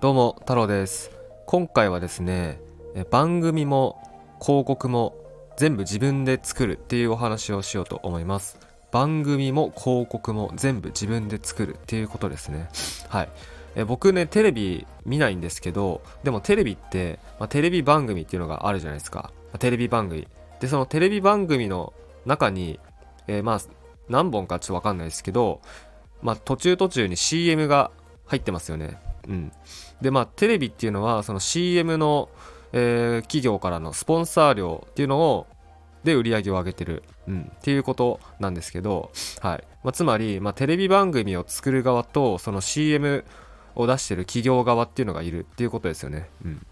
[0.00, 1.10] どうも太郎です。
[1.44, 2.58] 今回はですね
[3.10, 4.00] 番組も
[4.40, 5.14] 広告も
[5.58, 8.58] 全部自分で作るっていうお話をしようと思います。
[8.92, 12.70] 番組も広告も全部自分で作るっていうことですね。
[13.10, 13.28] はい。
[13.76, 20.26] え僕ねテレビ見ないんですけどでもテレビって、まあ、テレビ番組っていうのがあるじゃないですか、まあテレビ番組。
[20.60, 21.92] でそのテレビ番組の
[22.24, 22.80] 中に、
[23.26, 23.60] えーまあ
[24.08, 25.60] 何本かちょっとわかんないですけど、
[26.22, 27.90] まあ、途中途中に CM が
[28.24, 28.98] 入ってますよね。
[29.28, 29.52] うん
[30.00, 32.28] でまあテレビっていうのはその CM の、
[32.72, 35.46] えー企業からのスポンサー料っていうのを
[36.04, 39.10] で売り上げを上げてる、うん、っていうことなんですけど、
[39.40, 43.24] はいまあ、つまり、まあ、テレビ番組を作る側とその CM
[43.74, 46.28] を出してる企業側っていうのがいるっていうことですよね。
[46.44, 46.66] うん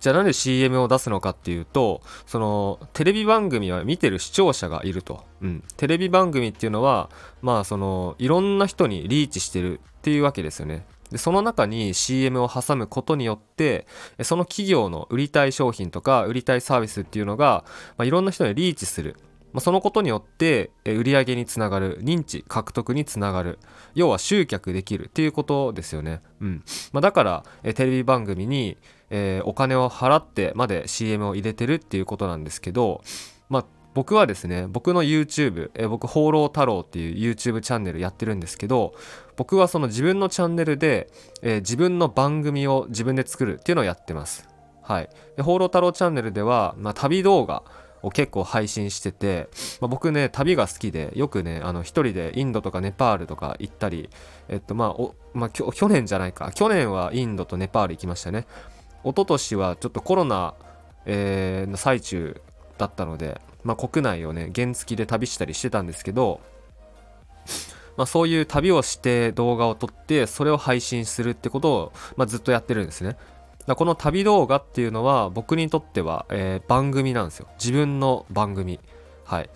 [0.00, 5.24] じゃあなんで CM を出すのかっていうと、そのテレビ番組は見てる視聴者がいると。
[5.42, 5.62] うん。
[5.76, 7.10] テレビ番組っていうのは、
[7.42, 10.86] まあそのいろんな人にリーチしてるっていうわけですよね。
[11.10, 13.86] で、その中に CM を挟むことによって、
[14.22, 17.64] その企業の売りたい商品とか売りたいサービスっていうのが、
[17.98, 19.16] まあ、いろんな人にリーチする。
[19.52, 23.58] まあ、そのことによって売り上げにつながる認知獲得につながる
[23.96, 26.62] 要は集客できるっていうことですよね、うん
[26.92, 28.76] まあ、だからテレビ番組に、
[29.10, 33.02] えーお金を払ってまで CM を入れてるっていうことなんですけど、
[33.48, 38.94] まあ、僕はですね僕の YouTube え僕放浪太郎っていう YouTube チャンネルやってるんですけど
[39.36, 41.08] 僕はその自分のチャンネルで、
[41.42, 44.48] えー自分の番組を自分で作るっていうのをやってます。
[44.82, 45.08] はい。
[45.36, 47.62] で放浪太郎チャンネルでは、まあ、旅動画
[48.02, 49.48] を結構配信してて、
[49.80, 54.08] まあ、僕ね旅が好きでよくねあの一人でインドとかネパールとか行ったり
[54.48, 56.50] えっとまあお、まあ、去年じゃないか。
[56.52, 58.46] 去年はインドとネパール行きましたね。
[59.04, 60.54] 一昨年はちょっとコロナ、
[61.06, 62.40] えーの最中
[62.78, 66.40] だったので、まあ、国内をね原付で旅したりしてたんですけど、
[67.96, 73.16] まあ、そういう旅をして動画を撮ってそれを配信するってことを、まあ、ずっとやってるんですね。
[73.66, 77.46] だこの旅動画っていうのは僕にとっては、えー番組なんですよ。
[77.58, 78.80] 自分の番組。
[79.24, 79.50] はい。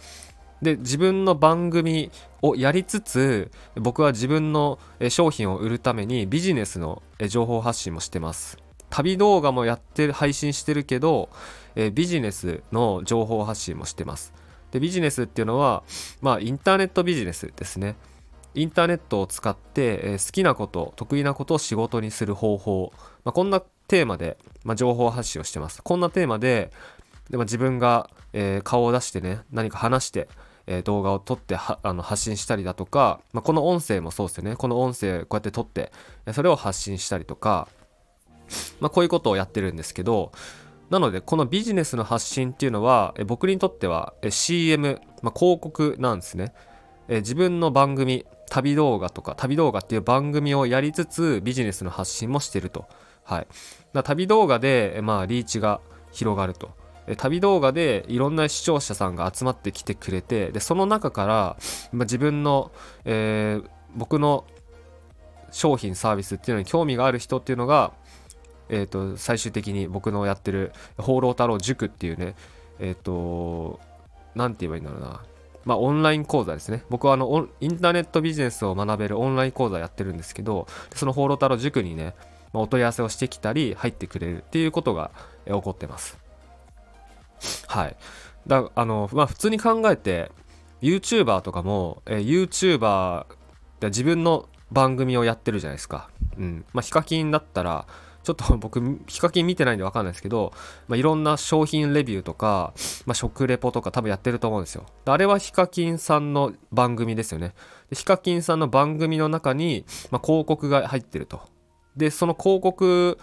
[0.63, 2.11] で自分の番組
[2.43, 4.79] をやりつつ僕は自分の
[5.09, 8.59] 商品を売るためにビジネスの情報発信もしてます。
[8.91, 11.29] 旅動画もやって配信してるけど、
[11.77, 14.33] えービジネスの情報発信もしてます。
[14.71, 15.83] でビジネスっていうのは
[16.21, 17.97] まあインターネットビジネスですね。
[18.55, 22.93] インターネットを使って、えー好きなこと得意なことを仕事にする方法、
[23.25, 25.83] まあ、こんなテーマで、まあ、情報発信をしてます。
[25.83, 26.71] こんなテーマで
[27.31, 30.29] で、まあ、自分が、えー顔を出してね何か話して、
[30.85, 34.57] 動画を撮ってあの発信したりだとか、まあ、この音声もそうですよね。
[34.57, 35.93] この音声こうやって撮って
[36.33, 37.69] それを発信したりとか、
[38.81, 40.33] まあ、こういうことをやってるんですけど
[40.91, 46.53] なのでこのビジネスの発信っていうのは僕にとっては CM、まあ、広告なんですね。
[47.09, 52.87] 自分の番組旅動画とか旅動画っていう番組をやりつつビジネスの発信もしてると。
[53.25, 53.47] はい。
[53.93, 55.81] だ旅動画で、まあ、リーチが
[56.13, 56.71] 広がると。
[57.19, 61.57] 旅動画でいろんな視聴者さんが集まってきてくれてでその中から、
[61.93, 62.73] まあ、自分の、
[63.05, 64.45] えー僕の
[65.51, 67.93] 商品サービスっていうのに興味がある人っていうのが、
[68.69, 72.35] えー、と最終的に僕のやってる放浪太郎塾っていうね
[72.79, 73.81] えっ、と
[74.35, 75.23] なんて言えばいいんだろうな
[75.65, 76.85] まあ、オンライン講座ですね。
[76.91, 82.15] 僕はあのインターネットビジネスを学べるオンライン講座やってるんですけど、その放浪太郎塾にね、
[82.53, 85.11] まあお問い合わせをしてきたり、入ってくれるっていうことが
[85.47, 86.19] 起こってます。
[87.67, 87.97] はい。
[88.47, 90.31] だあの、まあ、普通に考えて、
[90.83, 93.27] YouTuber とかも、えー YouTuber
[93.81, 96.11] で自分の番組をやってるじゃないですか。
[96.37, 96.65] うん。
[96.73, 97.87] まあ、ヒカキンだったら、
[98.25, 100.53] ちょっと僕、ヒカキン見てないんでわかんないですけど、
[100.89, 102.73] まあ、いろんな商品レビューとか、
[103.07, 104.87] まあ、食レポとか多分やってると思うんですよ。
[105.05, 107.55] あれはヒカキンさんの番組ですよね。
[107.91, 111.43] でヒカキンさんの番組の中に、まあ、広告が入ってると。
[111.97, 113.19] で、その広告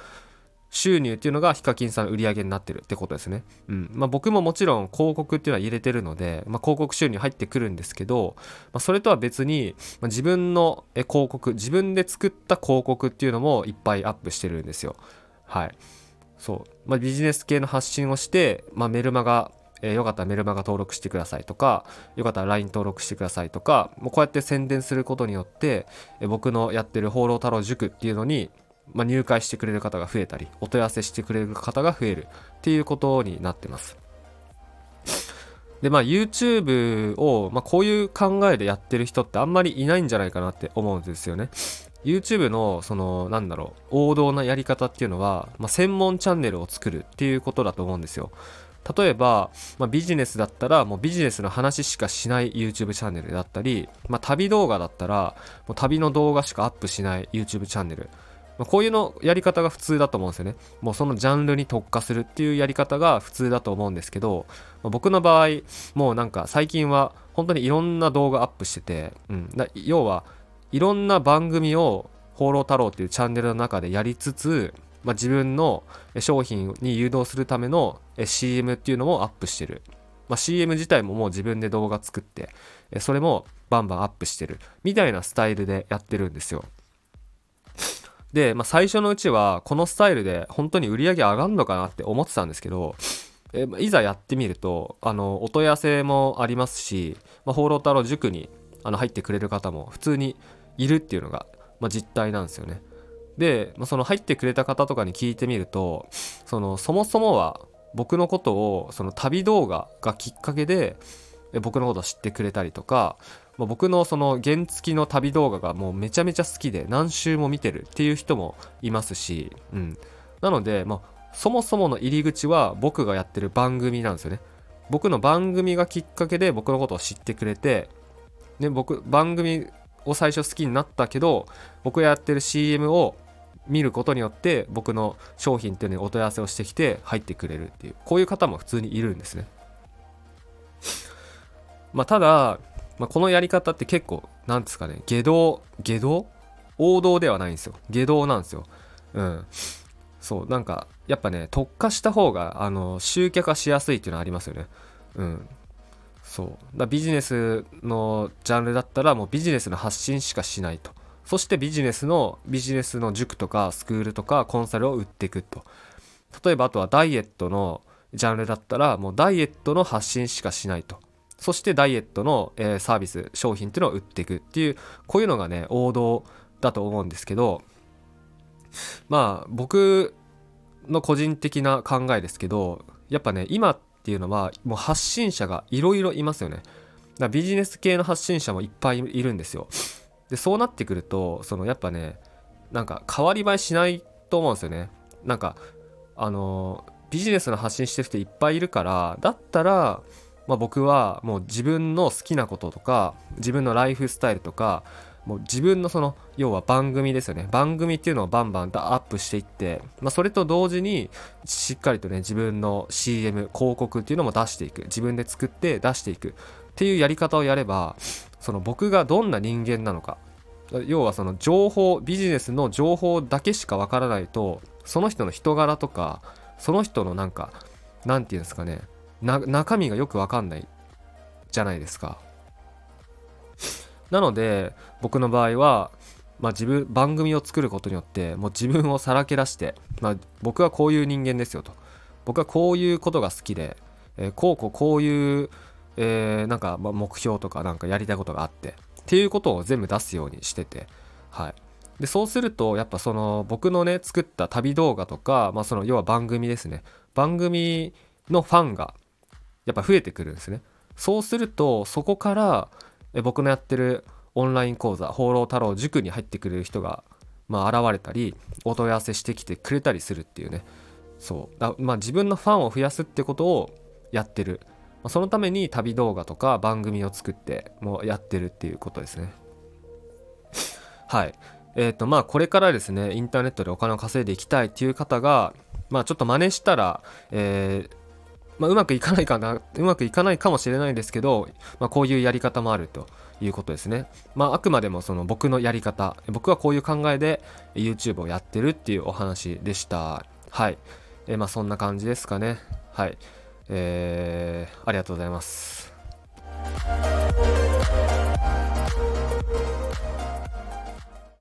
[0.72, 3.44] 収入っていうのがヒカキンさん売り上げになってるってことですね。
[3.68, 3.92] うん。
[3.94, 14.96] まあ僕ももちろん広告っていうのは入れてるので、まあ広告収入入ってくるんですけど、まあそれとは別に、まあ、自分の広告、自分で作った広告っていうのもいっぱいアップしてるんですよ。
[15.46, 15.78] はい。
[16.38, 16.90] そう。
[16.90, 19.52] まあビジネス系の発信をして、まあメルマガ、
[19.82, 21.86] えーよかったらメルマガ登録してくださいとか、
[22.16, 25.86] よかったら LINE 登録してくださいとか、もうこうやって宣伝することによって、
[26.22, 28.50] えー僕のやってる放浪太郎塾っていうのに、
[28.94, 33.98] まあ、入会してくれる方が増えたりお問い合わせしてくれる方が増えるっていうことになってます。
[35.82, 41.50] でまあ YouTube を、まあ、こういう考えでやってる人ってあんまりいないんじゃないかなって思うんですよね。
[42.04, 48.32] YouTube のそのなんだろう王道なやり方っていうのは、まあ、専門チャンネルを作るっていうことだと思うんですよ。
[48.98, 55.36] 例えば、まあ、ビジネスだったらもうビジネスの話しかしない YouTube チャンネルだったり、まあ、旅動画だったら
[55.68, 58.10] もう旅の動画しかアップしない YouTube チャンネル、
[58.62, 60.56] まあ、こういうのやり方が普通だと思うんですよね。
[60.82, 64.46] もうそのジャンルに特化するっていうやり方が普通だと思うんですけど、
[64.84, 65.48] まあ、僕の場合
[65.96, 70.24] もうなんか最近は本当にいろんな動画アップしてて、うん、要は
[70.72, 75.82] いろんな番組を放浪太郎っていうチャンネルの中でやりつつ、まあ、自分の
[76.20, 79.82] 商品に誘導するための CM っていうのもアップしてる、
[80.30, 82.50] まあ、CM 自体ももう自分で動画作って
[83.00, 86.64] それもバンバンアップしてるみたいなスタイルでやってるんですよ。
[88.34, 92.96] で、まあ、最初のうちはこのスタイルで本当に売り上げ上がるのかなって思ってたんですけど
[93.54, 98.50] えいざやってみるとあのお問い合わせもありますし、まあ、放浪太郎塾に
[98.84, 100.38] あの入ってくれる方も普通に
[100.78, 101.46] いるっていうのが、
[101.80, 102.82] まあ、実態なんですよね。
[103.38, 106.08] で、まあ、その入ってくれた方とかに聞いてみると
[106.46, 107.60] そのそもそもは
[107.94, 110.96] 僕のことをその旅動画がきっかけで
[111.62, 113.18] 僕のことを知ってくれたりとか、
[113.58, 119.98] まあ、僕のその原付の旅動画がもうめちゃめちゃ好きで何周も見てるっていう人もいますし、うん、
[120.42, 124.40] なので、まあ、そもそもの入り口は僕がやってる番組なんですよね。
[124.90, 127.88] 僕の番組がきっかけで僕のことを知ってくれて
[128.60, 129.68] で僕番組
[130.04, 131.46] を最初好きになったけど
[131.84, 133.16] 僕がやってる CM を
[133.68, 139.48] 見ることによって僕の商品っていうのにお問い合わせをしてきて入ってくれるっていうこういう方も普通にいるんですね。
[141.94, 142.60] まあただ、
[143.02, 146.28] まあ、このやり方って結構なんですかね下道下道？
[146.78, 147.74] 王道ではないんですよ。
[147.90, 148.64] 下道なんですよ。
[149.16, 149.46] うん。
[150.20, 154.68] そうなんかやっぱね特化した方があの集客化しやすいっていうのはありますよね。
[155.16, 155.50] うん。
[156.24, 156.78] そう。
[156.78, 160.92] だビジネスのジャンルだったらもうビジネスの発信しかしないと。
[161.26, 165.66] そしてビジネスのビジネスの塾とかスクールとかコンサルを売っていくと。
[166.46, 167.82] 例えばあとはダイエットの
[168.14, 171.00] ジャンルだったらもうダイエットの発信しかしないと。
[171.42, 174.78] そしてダイエットの、えー、サービス商品っていうのを売っていくっていう
[175.08, 176.24] こういうのがね王道
[176.62, 177.64] だと思うんですけど
[179.10, 180.14] まあ僕
[180.88, 186.62] の個人的な考えですけどやっぱね今っていうのはもう発信者がいろいろいますよね。
[187.18, 189.68] だビジネス系の発信者もいっぱいいるんですよ。
[190.30, 192.20] でそうなってくるとそのやっぱね
[192.72, 194.92] なんか変わり映えしないと思うんですよね。
[195.24, 195.56] なんか
[196.16, 200.02] あのビジネスの発信してる人いっぱいいるからだったら
[200.52, 204.84] まあ、僕はもう自分の好きなこととか自分のライフスタイルとか
[205.26, 207.48] もう自分のその要は番組ですよね。
[207.50, 211.10] 番組っていうのをバンバンアップしていって、まあ、それと同時に
[211.46, 214.82] しっかりとね自分の CM 広告っていうのも出していく。
[214.84, 216.32] 自分で作って出していく。
[216.32, 216.34] っ
[216.76, 217.96] ていうやり方をやれば
[218.42, 220.18] その僕がどんな人間なのか。
[220.86, 226.22] 要はその情報ビジネスの情報だけしかわからないとその人の人柄とか
[226.60, 227.54] その人のなんか
[228.06, 228.82] なんていうんですかね。
[229.22, 230.68] 中身がよくわかんない
[231.52, 232.18] じゃないですか。
[234.10, 235.92] なので僕の場合は、
[236.40, 241.74] まあ、自分番組を作ることによってもう自分をさらけ出して、まあ、僕はこういう人間ですよと。
[242.26, 243.78] 僕はこういうことが好きで、
[244.18, 245.50] えー、こうこうこういう、
[245.98, 248.74] えー、なんか目標とかなんかやりたいことがあってっ
[249.06, 250.88] ていうことを全部出すようにしてて
[251.30, 251.56] はい。
[252.00, 256.84] でそうするとやっぱその僕のね作った旅動画とか、まあ、その要は番組ですね。
[257.14, 257.94] 番組
[258.30, 258.94] のファンが
[259.66, 260.62] やっぱ増えてくるんですね。
[260.96, 262.70] そうするとそこから
[263.24, 267.04] 僕のやってるオンライン講座「放浪太郎塾」に入ってくれる人が、
[267.48, 270.64] まあ、現れたりお問い合わせしてきてくれたりするっていうね。
[271.20, 271.60] そう。
[271.60, 273.70] だまあ自分のファンを増やすってことを
[274.12, 274.70] やってる、ま
[275.06, 279.34] あ、そのために旅動画とか番組を作ってもうやってるっていうことですね。
[281.08, 281.34] はい。
[281.76, 285.54] えっ、ー、とまあこれからですねインターネットでお金を稼いでいきたいっていう方が
[285.90, 288.01] まあちょっと真似したら、えー
[288.62, 291.50] まあ、うまくいかないかな、うまくいかないかもしれないんですけど、
[291.80, 293.08] まあ、こういうやり方もあると
[293.42, 294.06] いうことですね。
[294.36, 297.42] まあ、あくまでもその僕のやり方、僕はこういう考えで
[297.74, 300.28] YouTube をやってるっていうお話でした。
[300.52, 300.78] はい。
[301.26, 302.60] えー、まあ、そんな感じですかね。
[302.94, 303.18] はい。
[303.68, 305.92] えー、ありがとうございます。